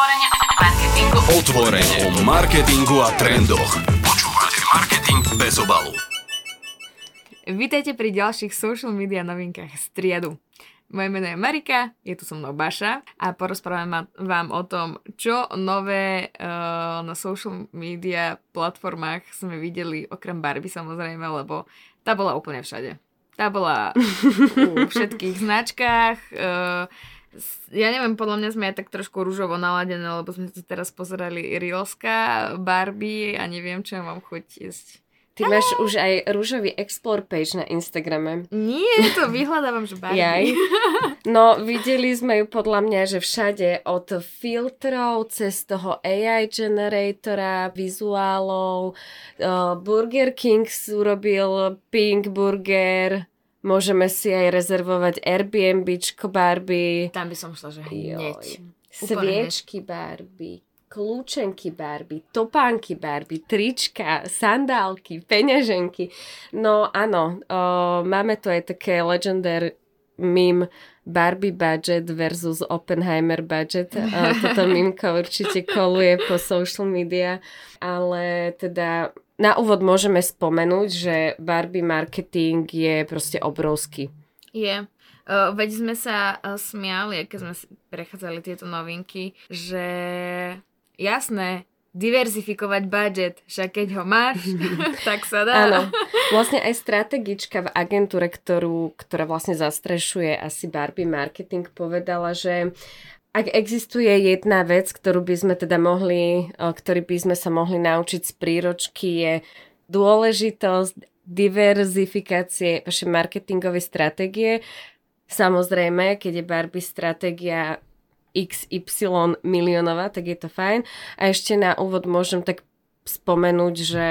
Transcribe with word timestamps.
Otvorene 0.00 0.28
o 0.32 0.48
marketingu. 0.64 1.18
Otvorene 1.36 1.96
o 2.08 2.10
marketingu 2.24 2.96
a 3.04 3.12
trendoch. 3.20 3.72
Počúvate 4.00 4.60
Marketing 4.72 5.20
bez 5.36 5.60
obalu. 5.60 5.92
Vítajte 7.44 7.92
pri 7.92 8.08
ďalších 8.08 8.48
social 8.48 8.96
media 8.96 9.20
novinkách 9.20 9.68
Striadu. 9.76 10.40
Moje 10.88 11.08
meno 11.12 11.28
je 11.28 11.36
Marika, 11.36 11.92
je 12.00 12.16
tu 12.16 12.24
so 12.24 12.32
mnou 12.32 12.56
Baša 12.56 13.04
a 13.20 13.36
porozprávam 13.36 14.08
vám 14.16 14.48
o 14.56 14.64
tom, 14.64 15.04
čo 15.20 15.44
nové 15.60 16.32
uh, 16.32 17.04
na 17.04 17.12
social 17.12 17.68
media 17.76 18.40
platformách 18.56 19.28
sme 19.36 19.60
videli, 19.60 20.08
okrem 20.08 20.40
Barbie 20.40 20.72
samozrejme, 20.72 21.44
lebo 21.44 21.68
tá 22.08 22.16
bola 22.16 22.32
úplne 22.32 22.64
všade. 22.64 22.96
Tá 23.36 23.52
bola 23.52 23.92
u 24.56 24.80
všetkých 24.96 25.36
značkách, 25.44 26.18
uh, 26.40 26.88
ja 27.70 27.88
neviem, 27.94 28.18
podľa 28.18 28.42
mňa 28.42 28.50
sme 28.50 28.64
aj 28.70 28.74
tak 28.82 28.88
trošku 28.90 29.22
rúžovo 29.22 29.54
naladené, 29.54 30.02
lebo 30.02 30.30
sme 30.34 30.50
si 30.50 30.66
teraz 30.66 30.90
pozerali 30.90 31.54
Reelska, 31.62 32.54
Barbie 32.58 33.38
a 33.38 33.46
neviem, 33.46 33.86
čo 33.86 34.02
mám 34.02 34.18
chuť 34.18 34.44
jesť. 34.58 35.00
Ty 35.40 35.48
máš 35.48 35.64
už 35.80 35.96
aj 35.96 36.12
rúžový 36.36 36.74
explore 36.76 37.24
page 37.24 37.56
na 37.56 37.64
Instagrame. 37.64 38.44
Nie, 38.52 39.14
to 39.16 39.30
vyhľadávam, 39.32 39.88
že 39.88 39.96
Barbie. 39.96 40.20
Jaj. 40.20 40.44
No, 41.20 41.60
videli 41.60 42.16
sme 42.16 42.40
ju 42.40 42.46
podľa 42.48 42.80
mňa, 42.80 43.02
že 43.04 43.18
všade 43.20 43.84
od 43.84 44.08
filtrov, 44.24 45.28
cez 45.28 45.68
toho 45.68 46.00
AI 46.00 46.48
generatora, 46.48 47.68
vizuálov, 47.76 48.96
uh, 49.36 49.76
Burger 49.76 50.32
King 50.32 50.64
urobil 50.96 51.76
Pink 51.92 52.32
Burger, 52.32 53.29
Môžeme 53.60 54.08
si 54.08 54.32
aj 54.32 54.56
rezervovať 54.56 55.20
Airbnbčko 55.20 56.32
Barbie. 56.32 57.12
Tam 57.12 57.28
by 57.28 57.36
som 57.36 57.52
šla, 57.52 57.68
že 57.76 57.82
hneď. 57.84 58.64
Sviečky 58.90 59.84
Barbie, 59.84 60.64
kľúčenky 60.90 61.70
Barbie, 61.70 62.26
topánky 62.34 62.98
Barbie, 62.98 63.44
trička, 63.44 64.26
sandálky, 64.26 65.22
peňaženky. 65.22 66.10
No 66.58 66.90
áno, 66.90 67.38
o, 67.46 67.60
máme 68.02 68.40
tu 68.40 68.50
aj 68.50 68.74
také 68.74 68.98
legendary 69.04 69.78
meme 70.20 70.68
Barbie 71.08 71.52
budget 71.52 72.06
versus 72.12 72.62
Oppenheimer 72.62 73.42
budget. 73.42 73.96
Toto 74.44 74.62
mimko 74.74 75.18
určite 75.18 75.64
koluje 75.64 76.20
po 76.28 76.36
social 76.36 76.86
media, 76.86 77.40
ale 77.80 78.54
teda 78.60 79.10
na 79.40 79.56
úvod 79.56 79.80
môžeme 79.80 80.20
spomenúť, 80.20 80.88
že 80.92 81.16
Barbie 81.40 81.82
marketing 81.82 82.68
je 82.68 83.08
proste 83.08 83.40
obrovský. 83.40 84.12
Je. 84.52 84.84
Uh, 85.30 85.54
veď 85.54 85.70
sme 85.78 85.94
sa 85.94 86.36
uh, 86.42 86.58
smiali, 86.58 87.24
keď 87.24 87.38
sme 87.38 87.54
prechádzali 87.88 88.42
tieto 88.42 88.66
novinky, 88.66 89.32
že 89.46 89.86
jasné, 90.98 91.69
diverzifikovať 91.90 92.82
budget, 92.86 93.34
však 93.50 93.82
keď 93.82 93.88
ho 93.98 94.04
máš, 94.06 94.46
tak 95.08 95.26
sa 95.26 95.42
dá. 95.42 95.54
Áno. 95.66 95.80
Vlastne 96.30 96.62
aj 96.62 96.74
strategička 96.78 97.66
v 97.66 97.72
agentúre, 97.74 98.30
ktorú, 98.30 98.94
ktorá 98.94 99.26
vlastne 99.26 99.58
zastrešuje 99.58 100.38
asi 100.38 100.70
Barbie 100.70 101.06
marketing, 101.06 101.66
povedala, 101.74 102.30
že 102.30 102.70
ak 103.30 103.46
existuje 103.50 104.10
jedna 104.26 104.66
vec, 104.66 104.90
ktorú 104.90 105.22
by 105.22 105.34
sme 105.38 105.54
teda 105.54 105.78
mohli, 105.78 106.50
ktorý 106.58 107.06
by 107.06 107.16
sme 107.18 107.36
sa 107.38 107.50
mohli 107.50 107.78
naučiť 107.78 108.22
z 108.26 108.32
príročky, 108.34 109.08
je 109.22 109.34
dôležitosť 109.90 110.94
diverzifikácie 111.30 112.82
vašej 112.82 113.08
marketingovej 113.10 113.82
stratégie. 113.86 114.52
Samozrejme, 115.30 116.18
keď 116.18 116.42
je 116.42 116.44
Barbie 116.46 116.82
stratégia 116.82 117.78
XY 118.34 119.40
miliónová, 119.42 120.08
tak 120.10 120.30
je 120.30 120.38
to 120.38 120.48
fajn. 120.48 120.86
A 121.18 121.30
ešte 121.30 121.56
na 121.58 121.74
úvod 121.76 122.06
môžem 122.06 122.42
tak 122.44 122.62
spomenúť, 123.04 123.74
že 123.74 124.06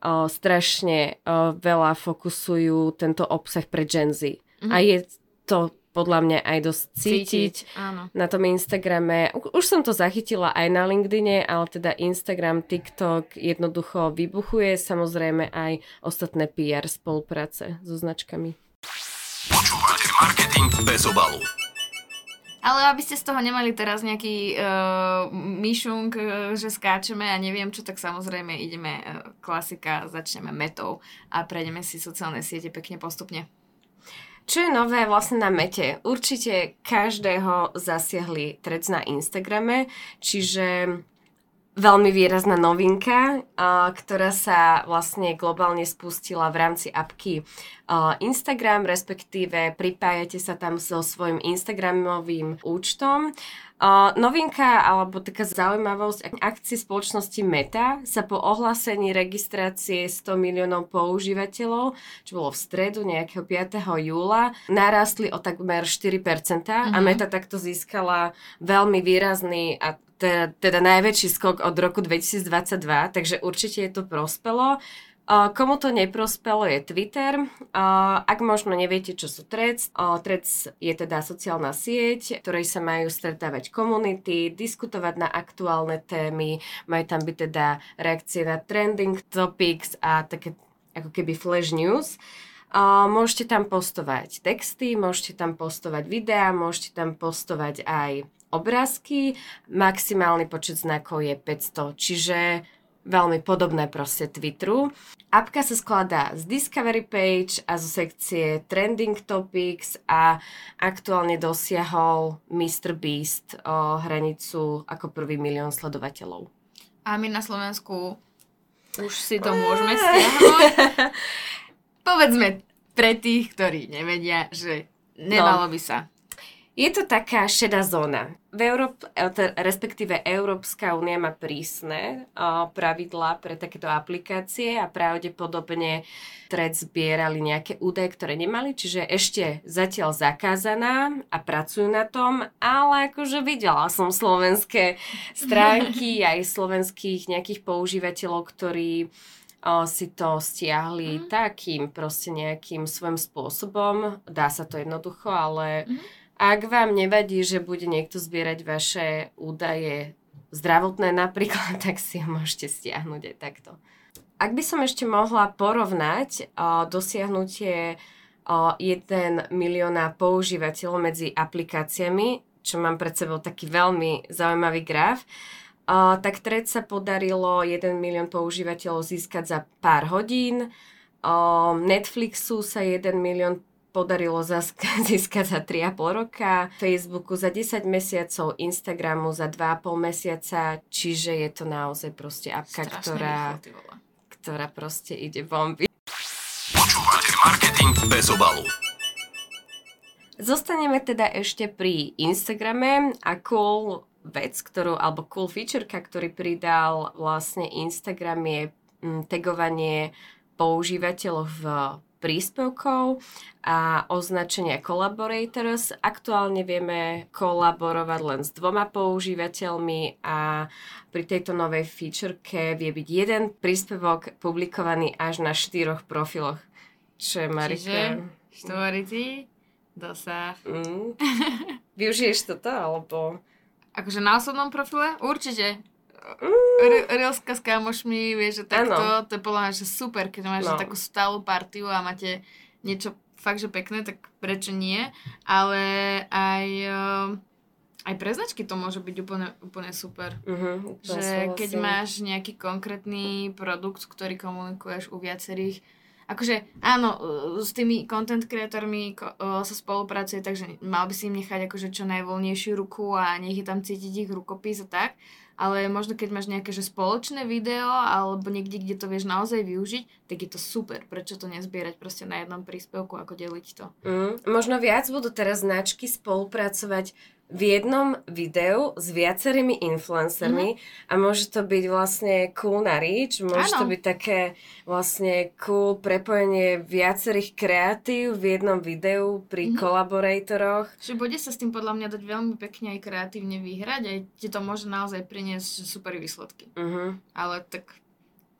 o, 0.00 0.26
strašne 0.26 1.20
o, 1.24 1.52
veľa 1.56 1.96
fokusujú 1.98 2.96
tento 2.96 3.26
obsah 3.26 3.64
pre 3.66 3.84
Gen 3.84 4.16
Z. 4.16 4.38
Mm-hmm. 4.38 4.70
A 4.70 4.76
je 4.80 4.96
to 5.44 5.74
podľa 5.90 6.18
mňa 6.22 6.38
aj 6.46 6.58
dosť 6.62 6.82
cítiť, 6.94 7.26
cítiť 7.26 7.54
áno. 7.74 8.02
na 8.14 8.26
tom 8.30 8.46
Instagrame. 8.46 9.34
Už 9.34 9.64
som 9.66 9.82
to 9.82 9.90
zachytila 9.90 10.54
aj 10.54 10.66
na 10.70 10.86
LinkedIne, 10.86 11.42
ale 11.42 11.66
teda 11.66 11.90
Instagram, 11.98 12.62
TikTok 12.62 13.34
jednoducho 13.34 14.14
vybuchuje, 14.14 14.78
samozrejme 14.78 15.50
aj 15.50 15.82
ostatné 16.06 16.46
PR 16.46 16.86
spolupráce 16.86 17.82
so 17.82 17.98
značkami. 17.98 18.54
Počúvate 19.50 20.08
marketing 20.22 20.70
bez 20.86 21.02
obalu. 21.10 21.42
Ale 22.60 22.92
aby 22.92 23.00
ste 23.00 23.16
z 23.16 23.24
toho 23.24 23.40
nemali 23.40 23.72
teraz 23.72 24.04
nejaký 24.04 24.56
uh, 24.56 25.32
myšunk, 25.34 26.12
uh, 26.16 26.24
že 26.52 26.68
skáčeme 26.68 27.24
a 27.24 27.40
neviem 27.40 27.72
čo, 27.72 27.80
tak 27.80 27.96
samozrejme 27.96 28.52
ideme 28.60 29.00
uh, 29.00 29.32
klasika, 29.40 30.08
začneme 30.12 30.52
metou 30.52 31.00
a 31.32 31.44
prejdeme 31.48 31.80
si 31.80 31.96
sociálne 31.96 32.44
siete 32.44 32.68
pekne 32.68 33.00
postupne. 33.00 33.48
Čo 34.50 34.66
je 34.66 34.70
nové 34.74 35.06
vlastne 35.06 35.38
na 35.38 35.46
mete? 35.46 36.02
Určite 36.02 36.74
každého 36.82 37.76
zasiahli 37.78 38.58
trec 38.58 38.82
na 38.90 38.98
Instagrame, 39.06 39.86
čiže 40.18 40.98
veľmi 41.80 42.12
výrazná 42.12 42.60
novinka, 42.60 43.42
ktorá 43.96 44.30
sa 44.30 44.84
vlastne 44.84 45.32
globálne 45.32 45.88
spustila 45.88 46.52
v 46.52 46.56
rámci 46.60 46.92
apky 46.92 47.42
Instagram, 48.20 48.84
respektíve 48.84 49.74
pripájate 49.74 50.36
sa 50.36 50.54
tam 50.54 50.76
so 50.76 51.00
svojím 51.00 51.40
Instagramovým 51.40 52.60
účtom 52.62 53.32
novinka 54.20 54.84
alebo 54.84 55.24
taká 55.24 55.48
zaujímavosť 55.48 56.36
akcie 56.44 56.76
spoločnosti 56.76 57.40
Meta 57.40 58.04
sa 58.04 58.20
po 58.28 58.36
ohlásení 58.36 59.16
registrácie 59.16 60.04
100 60.04 60.36
miliónov 60.36 60.92
používateľov, 60.92 61.96
čo 62.28 62.32
bolo 62.36 62.52
v 62.52 62.60
stredu 62.60 63.00
nejakého 63.08 63.40
5. 63.40 63.80
júla, 64.04 64.52
narastli 64.68 65.32
o 65.32 65.40
takmer 65.40 65.88
4% 65.88 66.20
mm-hmm. 66.20 66.92
a 66.92 66.98
mhm. 67.00 67.04
Meta 67.08 67.26
takto 67.26 67.56
získala 67.56 68.36
veľmi 68.60 69.00
výrazný 69.00 69.80
a 69.80 69.96
teda, 70.20 70.52
teda 70.60 70.78
najväčší 70.84 71.28
skok 71.32 71.64
od 71.64 71.72
roku 71.80 72.04
2022, 72.04 73.16
takže 73.16 73.40
určite 73.40 73.88
je 73.88 73.90
to 73.90 74.02
prospelo. 74.04 74.76
Komu 75.30 75.78
to 75.78 75.94
neprospelo 75.94 76.66
je 76.66 76.82
Twitter. 76.82 77.46
Ak 78.26 78.42
možno 78.42 78.74
neviete, 78.74 79.14
čo 79.14 79.30
sú 79.30 79.46
Threads, 79.46 79.94
Threads 79.94 80.74
je 80.82 80.90
teda 80.90 81.22
sociálna 81.22 81.70
sieť, 81.70 82.42
ktorej 82.42 82.66
sa 82.66 82.82
majú 82.82 83.06
stretávať 83.06 83.70
komunity, 83.70 84.50
diskutovať 84.50 85.14
na 85.22 85.28
aktuálne 85.30 86.02
témy, 86.02 86.58
majú 86.90 87.04
tam 87.06 87.22
byť 87.22 87.36
teda 87.46 87.78
reakcie 87.94 88.42
na 88.42 88.58
trending 88.58 89.22
topics 89.30 89.94
a 90.02 90.26
také 90.26 90.58
ako 90.98 91.14
keby 91.14 91.38
flash 91.38 91.70
news. 91.70 92.18
Uh, 92.70 93.10
môžete 93.10 93.50
tam 93.50 93.66
postovať 93.66 94.46
texty, 94.46 94.94
môžete 94.94 95.34
tam 95.38 95.58
postovať 95.58 96.06
videá, 96.06 96.54
môžete 96.54 96.94
tam 96.94 97.18
postovať 97.18 97.82
aj 97.82 98.30
obrázky. 98.50 99.38
Maximálny 99.70 100.46
počet 100.50 100.82
znakov 100.82 101.22
je 101.22 101.34
500, 101.34 101.94
čiže 101.96 102.38
veľmi 103.06 103.40
podobné 103.40 103.88
proste 103.88 104.28
Twitteru. 104.28 104.92
Apka 105.30 105.62
sa 105.62 105.78
skladá 105.78 106.34
z 106.34 106.42
Discovery 106.44 107.06
page 107.06 107.62
a 107.64 107.78
zo 107.78 107.86
sekcie 107.86 108.66
Trending 108.66 109.16
Topics 109.22 109.96
a 110.10 110.42
aktuálne 110.76 111.38
dosiahol 111.38 112.42
Mr. 112.50 112.98
Beast 112.98 113.56
o 113.62 114.02
hranicu 114.02 114.82
ako 114.84 115.14
prvý 115.14 115.38
milión 115.38 115.70
sledovateľov. 115.70 116.50
A 117.06 117.16
my 117.16 117.30
na 117.30 117.40
Slovensku 117.40 118.18
už 118.98 119.14
si 119.14 119.38
to 119.38 119.54
môžeme 119.54 119.94
stiahnuť. 120.02 120.62
Povedzme 122.02 122.46
pre 122.92 123.16
tých, 123.16 123.54
ktorí 123.54 123.86
nevedia, 123.86 124.50
že 124.50 124.90
nemalo 125.14 125.70
no. 125.70 125.72
by 125.72 125.78
sa 125.78 126.10
je 126.80 126.88
to 126.96 127.04
taká 127.04 127.44
šedá 127.44 127.84
zóna. 127.84 128.40
V 128.56 128.60
Európ, 128.64 129.04
e, 129.12 129.28
respektíve 129.60 130.24
Európska 130.24 130.96
únia 130.96 131.20
má 131.20 131.28
prísne 131.36 132.24
pravidlá 132.72 133.36
pre 133.36 133.60
takéto 133.60 133.84
aplikácie 133.84 134.80
a 134.80 134.88
pravdepodobne 134.88 136.08
tred 136.48 136.72
zbierali 136.72 137.44
nejaké 137.44 137.76
údaje, 137.84 138.16
ktoré 138.16 138.34
nemali, 138.34 138.72
čiže 138.72 139.04
ešte 139.06 139.60
zatiaľ 139.68 140.16
zakázaná 140.16 141.20
a 141.28 141.36
pracujú 141.36 141.86
na 141.92 142.08
tom, 142.08 142.48
ale 142.58 143.12
akože 143.12 143.44
videla 143.44 143.92
som 143.92 144.08
slovenské 144.08 144.96
stránky 145.36 146.18
aj 146.32 146.48
slovenských 146.48 147.28
nejakých 147.28 147.60
používateľov, 147.60 148.50
ktorí 148.50 149.12
o, 149.62 149.84
si 149.84 150.10
to 150.10 150.40
stiahli 150.40 151.22
mm. 151.22 151.24
takým 151.28 151.92
proste 151.92 152.32
nejakým 152.32 152.88
svojím 152.88 153.20
spôsobom. 153.20 154.18
Dá 154.24 154.48
sa 154.48 154.64
to 154.64 154.80
jednoducho, 154.80 155.28
ale 155.28 155.84
mm 155.84 156.19
ak 156.40 156.72
vám 156.72 156.96
nevadí, 156.96 157.44
že 157.44 157.60
bude 157.60 157.84
niekto 157.84 158.16
zbierať 158.16 158.58
vaše 158.64 159.08
údaje 159.36 160.16
zdravotné 160.56 161.12
napríklad, 161.12 161.76
tak 161.84 162.00
si 162.00 162.24
ho 162.24 162.28
môžete 162.32 162.72
stiahnuť 162.72 163.22
aj 163.28 163.36
takto. 163.36 163.70
Ak 164.40 164.56
by 164.56 164.64
som 164.64 164.80
ešte 164.80 165.04
mohla 165.04 165.52
porovnať 165.52 166.48
o, 166.56 166.88
dosiahnutie 166.88 168.00
o, 168.48 168.72
1 168.80 169.52
milióna 169.52 170.16
používateľov 170.16 170.96
medzi 170.96 171.28
aplikáciami, 171.28 172.40
čo 172.64 172.80
mám 172.80 172.96
pred 172.96 173.12
sebou 173.12 173.36
taký 173.36 173.68
veľmi 173.68 174.32
zaujímavý 174.32 174.84
graf, 174.84 175.24
uh, 175.88 176.20
tak 176.20 176.44
Thread 176.44 176.68
sa 176.68 176.84
podarilo 176.84 177.64
1 177.64 177.96
milión 177.96 178.28
používateľov 178.28 179.00
získať 179.00 179.44
za 179.48 179.58
pár 179.80 180.12
hodín, 180.12 180.68
uh, 180.68 181.72
Netflixu 181.72 182.60
sa 182.60 182.84
1 182.84 183.16
milión 183.16 183.64
podarilo 183.90 184.42
získať 185.08 185.44
za 185.46 185.60
3,5 185.62 186.18
roka, 186.18 186.70
Facebooku 186.78 187.34
za 187.34 187.50
10 187.50 187.86
mesiacov, 187.86 188.54
Instagramu 188.58 189.34
za 189.34 189.50
2,5 189.50 189.94
mesiaca, 189.98 190.62
čiže 190.88 191.32
je 191.34 191.48
to 191.50 191.64
naozaj 191.66 192.10
proste 192.14 192.54
apka, 192.54 192.86
ktorá, 192.86 193.58
ktorá 194.40 194.66
proste 194.70 195.14
ide 195.18 195.42
bomby. 195.42 195.90
Počúvate 196.70 197.32
marketing 197.44 197.94
bez 198.08 198.30
obalu. 198.30 198.64
Zostaneme 200.40 201.04
teda 201.04 201.28
ešte 201.28 201.68
pri 201.68 202.16
Instagrame 202.16 203.12
a 203.20 203.36
cool 203.44 204.08
vec, 204.24 204.56
ktorú, 204.56 204.96
alebo 204.96 205.28
cool 205.28 205.52
featureka, 205.52 206.00
ktorý 206.00 206.32
pridal 206.32 207.12
vlastne 207.12 207.68
Instagram 207.68 208.40
je 208.48 208.62
mm, 209.04 209.28
tagovanie 209.28 210.16
používateľov 210.56 211.44
v 211.60 211.64
príspevkov 212.20 213.24
a 213.64 214.04
označenia 214.12 214.78
collaborators. 214.78 215.90
Aktuálne 216.04 216.62
vieme 216.62 217.26
kolaborovať 217.32 218.20
len 218.20 218.40
s 218.44 218.52
dvoma 218.52 218.86
používateľmi 218.86 220.20
a 220.22 220.68
pri 221.10 221.22
tejto 221.26 221.56
novej 221.56 221.88
featureke 221.88 222.76
vie 222.76 222.92
byť 222.92 223.08
jeden 223.08 223.50
príspevok 223.50 224.36
publikovaný 224.38 225.16
až 225.16 225.42
na 225.42 225.56
štyroch 225.56 226.04
profiloch. 226.04 226.60
Čo 227.16 227.44
je 227.44 227.48
Marika? 227.48 227.80
Čiže 227.80 227.98
štvorici, 228.52 229.24
dosah. 229.96 230.56
Mm. 230.68 231.16
Využiješ 231.98 232.48
toto, 232.48 232.70
alebo... 232.70 233.40
Akože 233.90 234.22
na 234.22 234.38
osobnom 234.38 234.70
profile? 234.70 235.18
Určite. 235.18 235.82
Mm. 236.20 237.08
Reelska 237.08 237.56
s 237.56 237.62
kamošmi, 237.64 238.36
vieš, 238.36 238.64
že 238.64 238.64
takto, 238.68 238.96
ano. 238.96 239.24
to 239.24 239.36
je 239.36 239.42
podľa 239.42 239.60
mňa, 239.68 239.72
že 239.72 239.86
super, 239.88 240.28
keď 240.28 240.44
máš 240.48 240.66
no. 240.68 240.76
takú 240.76 240.96
stálu 240.96 241.40
partiu 241.40 241.88
a 241.88 242.04
máte 242.04 242.44
niečo 242.84 243.16
fakt, 243.40 243.60
že 243.60 243.72
pekné, 243.72 244.04
tak 244.04 244.20
prečo 244.38 244.72
nie? 244.72 245.00
Ale 245.48 245.80
aj, 246.28 246.66
uh, 246.92 247.28
aj 248.04 248.14
pre 248.20 248.30
značky 248.36 248.68
to 248.68 248.76
môže 248.76 249.00
byť 249.00 249.16
úplne, 249.24 249.48
úplne 249.64 249.92
super. 249.96 250.36
Uh-huh, 250.44 251.00
že 251.00 251.52
keď 251.56 251.70
máš 251.80 252.20
nejaký 252.20 252.60
konkrétny 252.60 253.56
produkt, 253.56 254.04
ktorý 254.04 254.36
komunikuješ 254.36 255.08
u 255.08 255.16
viacerých, 255.16 255.80
akože 256.30 256.78
áno, 256.78 257.10
e, 257.18 257.20
s 257.58 257.74
tými 257.74 258.06
content 258.06 258.46
kreatormi 258.46 259.18
sa 259.42 259.74
spolupracuje, 259.74 260.38
takže 260.38 260.78
mal 260.78 261.10
by 261.10 261.14
si 261.16 261.26
im 261.26 261.34
nechať 261.34 261.66
akože 261.66 261.90
čo 261.90 262.06
najvoľnejšiu 262.06 262.78
ruku 262.78 263.18
a 263.18 263.34
nech 263.42 263.58
je 263.58 263.66
tam 263.66 263.82
cítiť 263.82 264.12
ich 264.26 264.30
rukopis 264.30 264.78
a 264.78 264.86
tak, 264.86 265.18
ale 265.60 265.92
možno 265.92 266.16
keď 266.16 266.28
máš 266.32 266.48
nejaké 266.48 266.72
že 266.72 266.80
spoločné 266.80 267.44
video 267.44 267.92
alebo 267.92 268.48
niekde, 268.48 268.80
kde 268.80 268.96
to 268.96 269.12
vieš 269.12 269.28
naozaj 269.28 269.60
využiť, 269.60 270.08
tak 270.24 270.40
je 270.40 270.48
to 270.48 270.56
super. 270.56 271.04
Prečo 271.04 271.36
to 271.36 271.52
nezbierať 271.52 272.00
proste 272.00 272.24
na 272.24 272.40
jednom 272.40 272.64
príspevku, 272.64 273.20
ako 273.20 273.36
deliť 273.36 273.66
to? 273.76 273.92
Mm, 274.08 274.40
možno 274.48 274.80
viac 274.80 275.04
budú 275.12 275.28
teraz 275.28 275.60
značky 275.60 276.08
spolupracovať 276.08 277.12
v 277.50 277.62
jednom 277.76 278.14
videu 278.30 278.94
s 278.94 279.10
viacerými 279.10 279.82
influencermi 279.82 280.68
mm-hmm. 280.74 281.10
a 281.10 281.14
môže 281.18 281.50
to 281.50 281.66
byť 281.66 281.84
vlastne 281.90 282.36
cool 282.54 282.86
na 282.86 283.02
reach, 283.02 283.42
môže 283.42 283.74
ano. 283.74 283.78
to 283.82 283.84
byť 283.90 284.00
také 284.00 284.40
vlastne 284.86 285.50
cool 285.58 285.98
prepojenie 285.98 286.82
viacerých 286.82 287.58
kreatív 287.58 288.38
v 288.38 288.58
jednom 288.58 288.78
videu 288.78 289.42
pri 289.50 289.70
mm-hmm. 289.70 289.80
kolaborátoroch. 289.82 290.88
Čiže 291.02 291.18
bude 291.18 291.36
sa 291.36 291.50
s 291.50 291.60
tým 291.60 291.74
podľa 291.74 291.98
mňa 291.98 292.08
dať 292.16 292.22
veľmi 292.22 292.54
pekne 292.56 292.96
aj 292.96 293.00
kreatívne 293.02 293.58
vyhrať 293.60 294.02
aj 294.06 294.18
ti 294.38 294.48
to 294.48 294.58
môže 294.62 294.86
naozaj 294.86 295.26
priniesť 295.26 295.84
super 295.84 296.16
výsledky. 296.16 296.70
Mm-hmm. 296.74 297.08
Ale 297.34 297.66
tak 297.66 297.99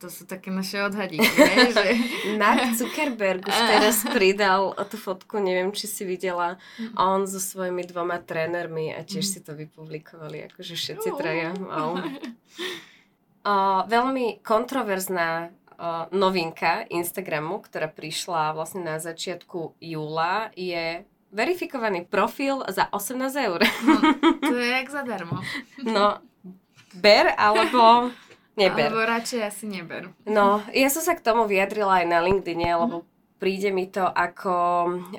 to 0.00 0.08
sú 0.08 0.24
také 0.24 0.48
naše 0.48 0.80
odhadíky, 0.80 1.28
že... 1.76 1.88
Mark 2.40 2.72
Zuckerberg 2.72 3.44
už 3.44 3.58
teraz 3.68 4.00
pridal 4.16 4.72
tú 4.88 4.96
fotku, 4.96 5.36
neviem, 5.36 5.68
či 5.76 5.84
si 5.84 6.08
videla, 6.08 6.56
mm. 6.80 6.96
on 6.96 7.28
so 7.28 7.36
svojimi 7.36 7.84
dvoma 7.84 8.16
trénermi 8.16 8.96
a 8.96 9.04
tiež 9.04 9.28
mm. 9.28 9.30
si 9.36 9.38
to 9.44 9.52
vypublikovali, 9.52 10.48
akože 10.48 10.74
všetci 10.74 11.08
traja. 11.14 11.52
Wow. 11.60 12.00
O, 13.40 13.88
veľmi 13.88 14.44
kontroverzná 14.44 15.48
o, 15.48 16.12
novinka 16.12 16.84
Instagramu, 16.92 17.64
ktorá 17.64 17.88
prišla 17.88 18.52
vlastne 18.52 18.84
na 18.84 19.00
začiatku 19.00 19.80
júla, 19.80 20.52
je 20.52 21.08
verifikovaný 21.32 22.04
profil 22.04 22.60
za 22.68 22.92
18 22.92 23.48
eur. 23.48 23.64
No, 23.64 23.96
to 24.44 24.60
je 24.60 24.68
jak 24.76 24.92
zadarmo. 24.92 25.40
No, 25.80 26.20
ber, 27.00 27.32
alebo 27.32 28.12
Neber. 28.60 28.92
Alebo 28.92 29.00
radšej 29.08 29.40
asi 29.40 29.64
neber. 29.64 30.12
No, 30.28 30.60
ja 30.76 30.92
som 30.92 31.00
sa 31.00 31.16
k 31.16 31.24
tomu 31.24 31.48
vyjadrila 31.48 32.04
aj 32.04 32.06
na 32.12 32.20
LinkedIn, 32.20 32.60
lebo 32.76 33.08
príde 33.40 33.72
mi 33.72 33.88
to 33.88 34.04
ako 34.04 34.54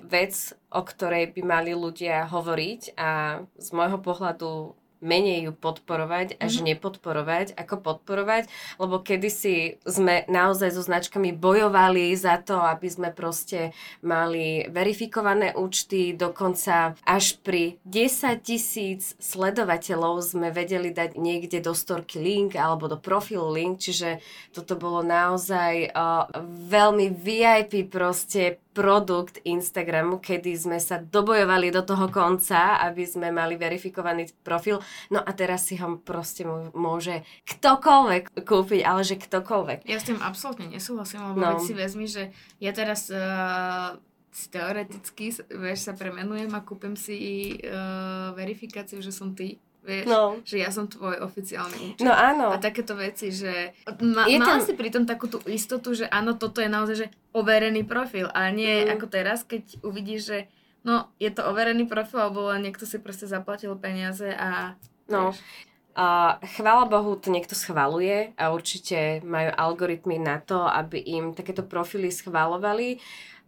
vec, 0.06 0.54
o 0.70 0.82
ktorej 0.86 1.34
by 1.34 1.42
mali 1.42 1.74
ľudia 1.74 2.30
hovoriť 2.30 2.94
a 2.94 3.42
z 3.58 3.68
môjho 3.74 3.98
pohľadu 3.98 4.78
menej 5.01 5.50
ju 5.50 5.53
podporovať 5.57 6.38
až 6.38 6.62
mm-hmm. 6.62 6.68
nepodporovať, 6.74 7.48
ako 7.57 7.75
podporovať, 7.81 8.48
lebo 8.77 9.01
kedysi 9.01 9.81
sme 9.83 10.24
naozaj 10.30 10.77
so 10.77 10.86
značkami 10.86 11.33
bojovali 11.33 12.13
za 12.13 12.38
to, 12.39 12.62
aby 12.62 12.88
sme 12.88 13.09
proste 13.12 13.74
mali 14.06 14.69
verifikované 14.69 15.57
účty, 15.57 16.13
dokonca 16.13 16.95
až 17.03 17.42
pri 17.42 17.81
10 17.83 18.39
tisíc 18.45 19.18
sledovateľov 19.18 20.21
sme 20.21 20.53
vedeli 20.53 20.94
dať 20.94 21.18
niekde 21.18 21.59
do 21.59 21.74
storky 21.74 22.21
link 22.21 22.53
alebo 22.56 22.86
do 22.86 22.98
profilu 23.01 23.50
link, 23.50 23.81
čiže 23.81 24.21
toto 24.53 24.77
bolo 24.77 25.01
naozaj 25.01 25.92
uh, 25.92 26.30
veľmi 26.69 27.09
VIP 27.12 27.89
proste 27.89 28.62
produkt 28.72 29.44
Instagramu, 29.44 30.24
kedy 30.24 30.56
sme 30.56 30.80
sa 30.80 31.00
dobojovali 31.00 31.72
do 31.76 31.84
toho 31.84 32.08
konca, 32.08 32.80
aby 32.80 33.04
sme 33.04 33.28
mali 33.30 33.60
verifikovaný 33.60 34.32
profil. 34.44 34.80
No 35.12 35.20
a 35.20 35.32
teraz 35.36 35.68
si 35.68 35.76
ho 35.80 36.00
proste 36.00 36.48
môže 36.72 37.28
ktokoľvek 37.48 38.44
kúpiť, 38.48 38.82
ale 38.88 39.02
že 39.04 39.20
ktokoľvek. 39.20 39.84
Ja 39.88 40.00
s 40.00 40.08
tým 40.08 40.24
absolútne 40.24 40.72
nesúhlasím, 40.72 41.36
lebo 41.36 41.40
no. 41.40 41.60
si 41.60 41.76
vezmi, 41.76 42.08
že 42.08 42.32
ja 42.64 42.72
teraz 42.72 43.12
uh, 43.12 44.00
teoreticky 44.32 45.36
vieš, 45.52 45.92
sa 45.92 45.94
premenujem 45.94 46.52
a 46.56 46.64
kúpim 46.64 46.96
si 46.96 47.60
uh, 47.68 48.32
verifikáciu, 48.36 49.04
že 49.04 49.12
som 49.12 49.36
ty 49.36 49.60
Vieš, 49.81 50.06
no. 50.06 50.38
že 50.45 50.62
ja 50.62 50.69
som 50.69 50.86
tvoj 50.86 51.25
oficiálny 51.25 51.98
účet. 51.98 52.06
No 52.06 52.13
áno. 52.13 52.54
A 52.54 52.62
takéto 52.62 52.94
veci, 52.94 53.34
že 53.34 53.74
ma, 53.98 54.29
je 54.29 54.38
mala 54.38 54.62
tam... 54.62 54.65
si 54.65 54.77
pritom 54.77 55.10
takú 55.10 55.25
tú 55.25 55.41
istotu, 55.50 55.98
že 55.98 56.06
áno, 56.06 56.38
toto 56.38 56.62
je 56.62 56.70
naozaj 56.70 56.96
že 57.01 57.08
overený 57.34 57.82
profil 57.89 58.29
a 58.29 58.53
nie 58.53 58.86
mm. 58.86 58.94
ako 58.94 59.06
teraz, 59.10 59.41
keď 59.41 59.82
uvidíš, 59.82 60.22
že 60.29 60.39
no, 60.86 61.10
je 61.17 61.34
to 61.34 61.41
overený 61.50 61.89
profil, 61.89 62.29
alebo 62.29 62.53
niekto 62.62 62.86
si 62.86 63.01
proste 63.01 63.25
zaplatil 63.25 63.74
peniaze 63.74 64.29
a... 64.29 64.77
No. 65.10 65.34
Vieš. 65.34 65.41
A 65.91 66.39
chvála 66.56 66.88
Bohu, 66.88 67.20
to 67.20 67.27
niekto 67.27 67.51
schvaluje 67.51 68.32
a 68.39 68.56
určite 68.56 69.20
majú 69.27 69.51
algoritmy 69.51 70.24
na 70.24 70.39
to, 70.39 70.63
aby 70.63 71.03
im 71.03 71.36
takéto 71.36 71.67
profily 71.67 72.08
schvalovali 72.08 72.96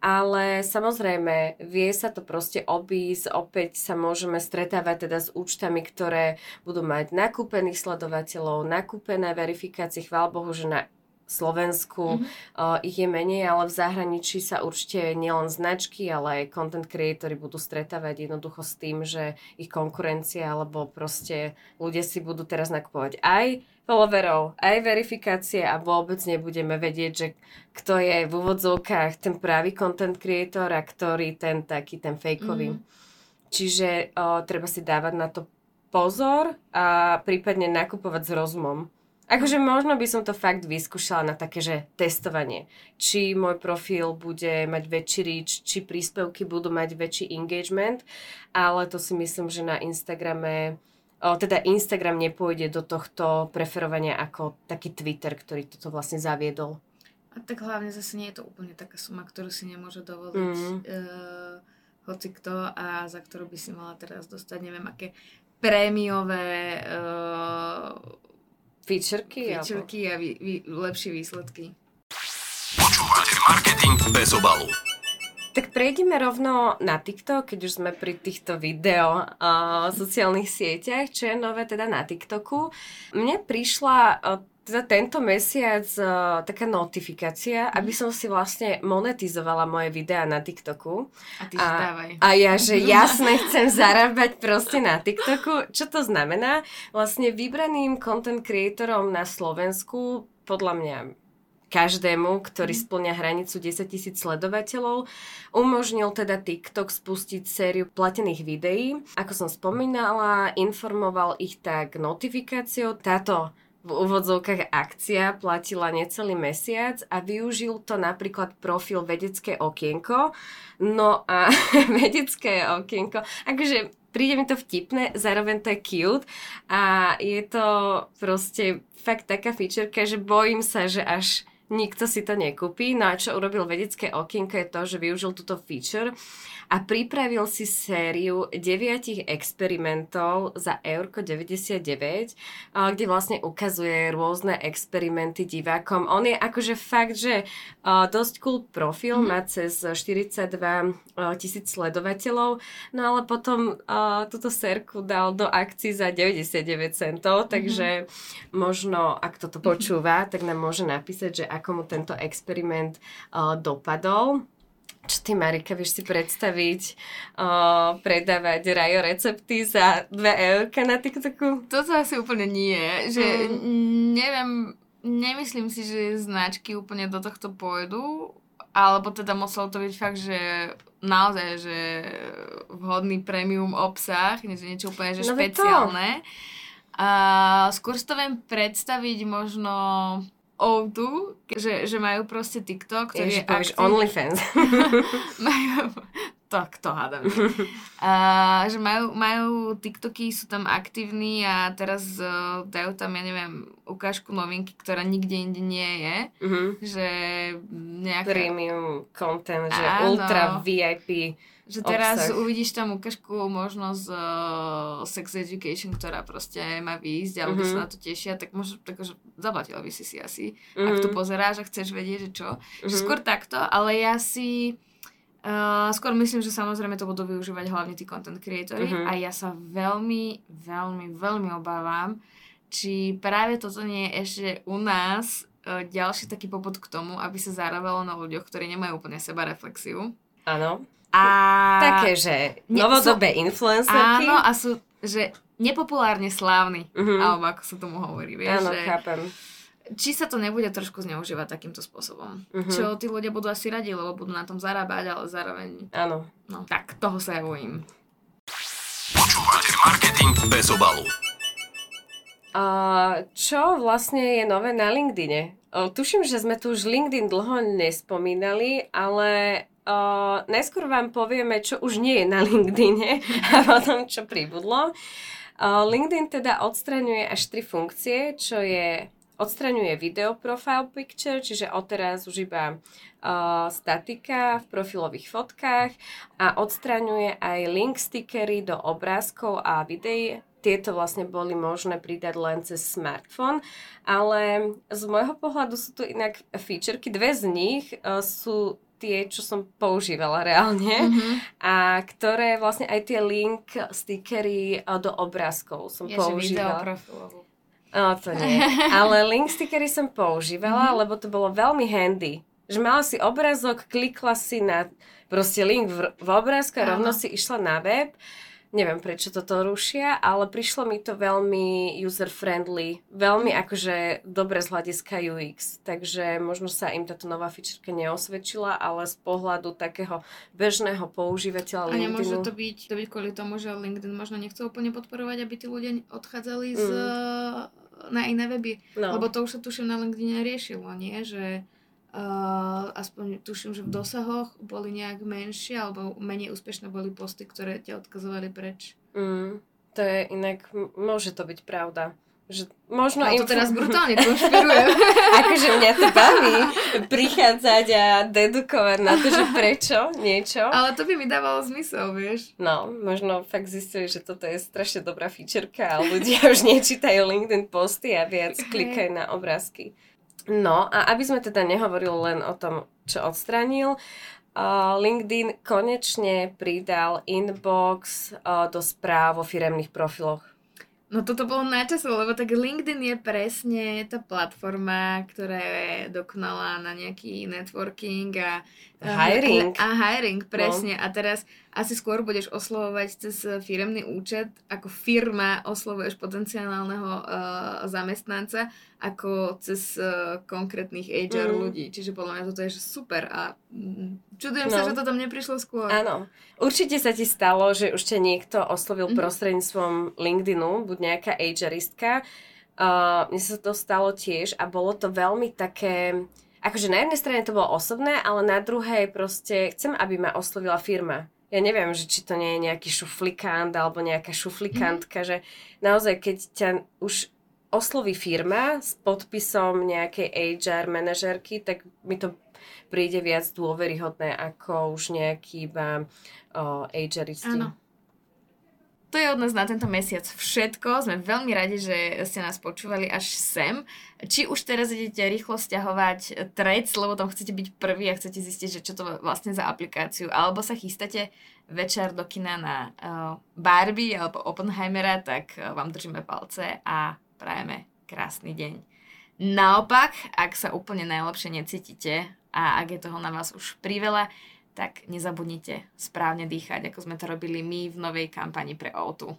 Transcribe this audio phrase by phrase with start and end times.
[0.04, 6.44] ale samozrejme, vie sa to proste obísť, opäť sa môžeme stretávať teda s účtami, ktoré
[6.68, 10.82] budú mať nakúpených sledovateľov, nakúpené verifikácie, chvál Bohu, že na
[11.24, 12.28] Slovensku mm-hmm.
[12.60, 17.40] uh, ich je menej, ale v zahraničí sa určite nielen značky, ale aj content creatory
[17.40, 23.24] budú stretávať jednoducho s tým, že ich konkurencia alebo proste ľudia si budú teraz nakupovať
[23.24, 27.28] aj followerov, aj verifikácie a vôbec nebudeme vedieť, že
[27.76, 32.76] kto je v úvodzovkách ten pravý content creator a ktorý ten taký, ten fakeový.
[32.76, 32.82] Mm.
[33.54, 35.46] Čiže o, treba si dávať na to
[35.94, 38.90] pozor a prípadne nakupovať s rozumom.
[39.24, 42.68] Akože možno by som to fakt vyskúšala na také, že testovanie.
[43.00, 48.04] Či môj profil bude mať väčší reach, či príspevky budú mať väčší engagement,
[48.52, 50.76] ale to si myslím, že na Instagrame
[51.40, 56.84] teda Instagram nepôjde do tohto preferovania ako taký Twitter, ktorý toto vlastne zaviedol.
[57.34, 60.78] A tak hlavne zase nie je to úplne taká suma, ktorú si nemôže dovoliť mm.
[60.86, 61.56] uh,
[62.06, 65.16] hoci kto a za ktorú by si mala teraz dostať neviem aké
[65.64, 67.96] prémiové uh,
[68.84, 69.56] Featureky?
[69.56, 71.72] featureky a vy, vy, lepšie výsledky.
[72.76, 74.68] Počúvate Marketing bez obalu.
[75.54, 81.30] Tak prejdeme rovno na TikTok, keď už sme pri týchto video uh, sociálnych sieťach, čo
[81.30, 82.74] je nové teda na TikToku.
[83.14, 89.94] Mne prišla uh, teda tento mesiac uh, taká notifikácia, aby som si vlastne monetizovala moje
[89.94, 91.14] videá na TikToku.
[91.38, 92.02] A ty a.
[92.18, 95.70] A ja, že jasne chcem zarábať proste na TikToku.
[95.70, 96.66] Čo to znamená?
[96.90, 100.98] Vlastne vybraným content creatorom na Slovensku podľa mňa
[101.74, 102.82] každému, ktorý mhm.
[102.86, 105.10] splňa hranicu 10 tisíc sledovateľov.
[105.50, 109.02] Umožnil teda TikTok spustiť sériu platených videí.
[109.18, 112.94] Ako som spomínala, informoval ich tak notifikáciou.
[113.02, 113.50] Táto
[113.84, 120.32] v úvodzovkách akcia platila necelý mesiac a využil to napríklad profil Vedecké okienko.
[120.80, 121.52] No a
[122.00, 126.26] Vedecké okienko, akože príde mi to vtipné, zároveň to je cute
[126.72, 127.66] a je to
[128.22, 132.98] proste fakt taká featureka, že bojím sa, že až nikto si to nekúpi.
[132.98, 136.12] No a čo urobil vedecké okienko je to, že využil túto feature
[136.72, 142.34] a pripravil si sériu deviatich experimentov za Eurko 99,
[142.74, 146.08] kde vlastne ukazuje rôzne experimenty divákom.
[146.10, 147.46] On je akože fakt, že
[147.86, 149.30] dosť cool profil, mm-hmm.
[149.30, 152.58] má cez 42 tisíc sledovateľov,
[152.94, 153.78] no ale potom
[154.34, 157.50] túto serku dal do akcií za 99 centov, mhm.
[157.50, 158.58] takže mm-hmm.
[158.58, 162.98] možno, ak toto počúva, tak nám môže napísať, že ako mu tento experiment
[163.62, 164.46] dopadol.
[165.04, 166.82] Čo ty, Marika, vieš si predstaviť
[167.36, 170.16] uh, predávať rajo recepty za 2
[170.56, 171.68] eurka na TikToku?
[171.68, 173.12] Toto asi úplne nie.
[173.12, 174.04] Že mm.
[174.16, 174.50] neviem,
[175.04, 178.32] nemyslím si, že značky úplne do tohto pôjdu,
[178.74, 180.74] alebo teda muselo to byť fakt, že
[181.06, 181.78] naozaj, že
[182.74, 186.26] vhodný premium obsah, niečo, niečo úplne že no špeciálne.
[186.94, 187.10] A
[187.74, 189.74] skôr si to viem predstaviť možno
[190.62, 191.00] O2,
[191.58, 193.82] že, že majú proste TikTok, ktorý Ježiš, je aktív...
[193.82, 194.40] OnlyFans.
[195.48, 195.92] majú,
[196.54, 197.26] tak to hádam.
[197.98, 203.66] uh, že majú, majú TikToky, sú tam aktívni a teraz uh, dajú tam, ja neviem,
[203.90, 206.18] ukážku novinky, ktorá nikde inde nie je.
[206.46, 206.68] Uh-huh.
[206.78, 207.08] Že
[208.06, 208.30] nejaká...
[208.30, 210.14] Premium content, že Áno.
[210.14, 211.34] ultra VIP
[211.64, 212.40] že teraz obsah.
[212.44, 217.80] uvidíš tam ukážku možno z uh, Sex Education, ktorá proste má výjsť a ľudia mm-hmm.
[217.80, 220.88] sa na to tešia, tak možno tak, že zaplatila by si si asi, mm-hmm.
[220.92, 221.16] ak to mhm.
[221.16, 222.50] pozeráš a chceš vedieť, že čo.
[222.60, 222.90] Mm-hmm.
[222.92, 224.76] Že skôr takto, ale ja si
[225.44, 229.06] uh, skôr myslím, že samozrejme to budú využívať hlavne tí content creatory mm-hmm.
[229.08, 232.18] a ja sa veľmi, veľmi, veľmi obávam,
[232.74, 237.38] či práve toto nie je ešte u nás uh, ďalší taký popod k tomu, aby
[237.38, 240.16] sa zarábalo na ľuďoch, ktorí nemajú úplne seba reflexiu.
[240.50, 240.84] Áno.
[241.14, 241.24] A...
[241.78, 242.36] Také, že
[242.66, 244.26] novodobé sú, influencerky.
[244.26, 245.30] Áno, a sú, že
[245.62, 247.22] nepopulárne slávni, uh-huh.
[247.22, 248.66] alebo ako sa tomu hovorí, vieš.
[248.66, 249.22] Áno, že, chápem.
[249.84, 252.48] Či sa to nebude trošku zneužívať takýmto spôsobom.
[252.56, 252.72] Uh-huh.
[252.72, 255.70] Čo tí ľudia budú asi radi, lebo budú na tom zarábať, ale zároveň...
[255.92, 256.24] Áno.
[256.48, 257.84] No, tak toho sa ja bojím.
[259.12, 261.04] Počúvate marketing bez obalu.
[262.54, 262.64] A
[263.34, 265.58] čo vlastne je nové na LinkedIne?
[265.74, 271.76] O, tuším, že sme tu už LinkedIn dlho nespomínali, ale Uh, najskôr vám povieme, čo
[271.76, 273.20] už nie je na LinkedIne
[273.52, 274.96] a potom, čo pribudlo.
[275.60, 279.12] Uh, LinkedIn teda odstraňuje až tri funkcie, čo je
[279.44, 285.92] odstraňuje video profile picture, čiže odteraz už iba uh, statika v profilových fotkách
[286.40, 290.40] a odstraňuje aj link stickery do obrázkov a videí.
[290.64, 293.60] Tieto vlastne boli možné pridať len cez smartfón,
[294.08, 297.12] ale z môjho pohľadu sú tu inak featureky.
[297.12, 301.60] Dve z nich uh, sú tie, čo som používala reálne mm-hmm.
[301.60, 306.96] a ktoré vlastne aj tie link stickery do obrázkov som Je, používala.
[306.96, 307.53] Že
[307.94, 308.58] No, to nie.
[308.90, 311.00] Ale link stickery som používala, mm-hmm.
[311.06, 312.42] lebo to bolo veľmi handy.
[312.66, 314.90] Že mala si obrázok, klikla si na
[315.30, 318.18] proste link v, v obrázku a rovno si išla na web
[318.74, 325.22] neviem prečo toto rušia, ale prišlo mi to veľmi user-friendly, veľmi akože dobre z hľadiska
[325.22, 330.26] UX, takže možno sa im táto nová featureka neosvedčila, ale z pohľadu takého
[330.58, 334.90] bežného používateľa A nemôže to byť, to byť kvôli tomu, že LinkedIn možno nechce úplne
[334.90, 336.82] podporovať, aby tí ľudia odchádzali mm.
[336.82, 336.90] z,
[338.12, 339.16] na iné weby, no.
[339.16, 341.24] lebo to už sa tuším na LinkedIn riešilo, nie?
[341.24, 341.64] Že
[342.14, 347.82] Uh, aspoň tuším, že v dosahoch boli nejak menšie alebo menej úspešné boli posty, ktoré
[347.82, 348.94] ťa odkazovali preč.
[349.18, 349.58] Mm,
[349.98, 352.14] to je inak, môže to byť pravda.
[352.52, 353.40] Že možno No im...
[353.40, 354.90] to teraz brutálne konšpirujem.
[355.40, 356.56] akože mňa to baví
[357.08, 360.68] prichádzať a dedukovať na to, že prečo niečo.
[360.68, 362.52] Ale to by mi dávalo zmysel, vieš.
[362.60, 367.72] No, možno fakt zistili, že toto je strašne dobrá featureka a ľudia už nečítajú LinkedIn
[367.72, 369.96] posty a viac klikajú na obrázky.
[370.52, 377.24] No a aby sme teda nehovorili len o tom, čo odstranil, uh, LinkedIn konečne pridal
[377.24, 380.44] inbox uh, do správ o firemných profiloch.
[381.14, 386.82] No toto bolo na čase, lebo tak LinkedIn je presne tá platforma, ktorá je dokonalá
[386.82, 388.66] na nejaký networking a
[389.04, 389.76] Hiring.
[389.76, 390.96] A hiring, presne.
[390.96, 391.04] No.
[391.04, 391.44] A teraz
[391.74, 397.26] asi skôr budeš oslovovať cez firemný účet, ako firma oslovuješ potenciálneho uh,
[397.90, 398.70] zamestnanca,
[399.02, 401.60] ako cez uh, konkrétnych HR mm.
[401.60, 401.86] ľudí.
[401.90, 404.76] Čiže podľa mňa toto je super a mm, čudujem no.
[404.78, 405.90] sa, že to tam neprišlo skôr.
[405.90, 406.30] Áno.
[406.62, 409.18] Určite sa ti stalo, že už ťa niekto oslovil mm.
[409.18, 412.22] prostredníctvom LinkedInu, buď nejaká HRistka.
[412.74, 416.26] Uh, mne sa to stalo tiež a bolo to veľmi také
[416.64, 420.80] akože na jednej strane to bolo osobné, ale na druhej proste chcem, aby ma oslovila
[420.80, 421.28] firma.
[421.54, 425.28] Ja neviem, že či to nie je nejaký šuflikant alebo nejaká šuflikantka, mm.
[425.30, 425.36] že
[425.86, 427.30] naozaj keď ťa už
[427.70, 432.34] osloví firma s podpisom nejakej HR manažerky, tak mi to
[432.90, 436.06] príde viac dôveryhodné ako už nejaký iba
[436.54, 437.58] uh, HRisti.
[437.58, 437.78] Áno.
[439.14, 441.06] To je od nás na tento mesiac všetko.
[441.06, 443.86] Sme veľmi radi, že ste nás počúvali až sem.
[444.18, 448.70] Či už teraz idete rýchlo stiahovať Trec, lebo tam chcete byť prvý a chcete zistiť,
[448.74, 451.30] že čo to vlastne za aplikáciu, alebo sa chystáte
[451.70, 457.86] večer do kina na uh, Barbie alebo Oppenheimera, tak uh, vám držíme palce a prajeme
[458.10, 458.82] krásny deň.
[459.46, 464.34] Naopak, ak sa úplne najlepšie necítite a ak je toho na vás už priveľa,
[464.74, 469.34] tak nezabudnite správne dýchať, ako sme to robili my v novej kampani pre O2.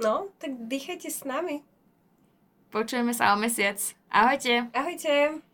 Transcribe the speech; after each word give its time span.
No, 0.00 0.28
tak 0.38 0.68
dýchajte 0.68 1.08
s 1.08 1.24
nami. 1.24 1.64
Počujeme 2.74 3.14
sa 3.14 3.32
o 3.32 3.36
mesiac. 3.38 3.78
Ahojte. 4.10 4.66
Ahojte. 4.74 5.53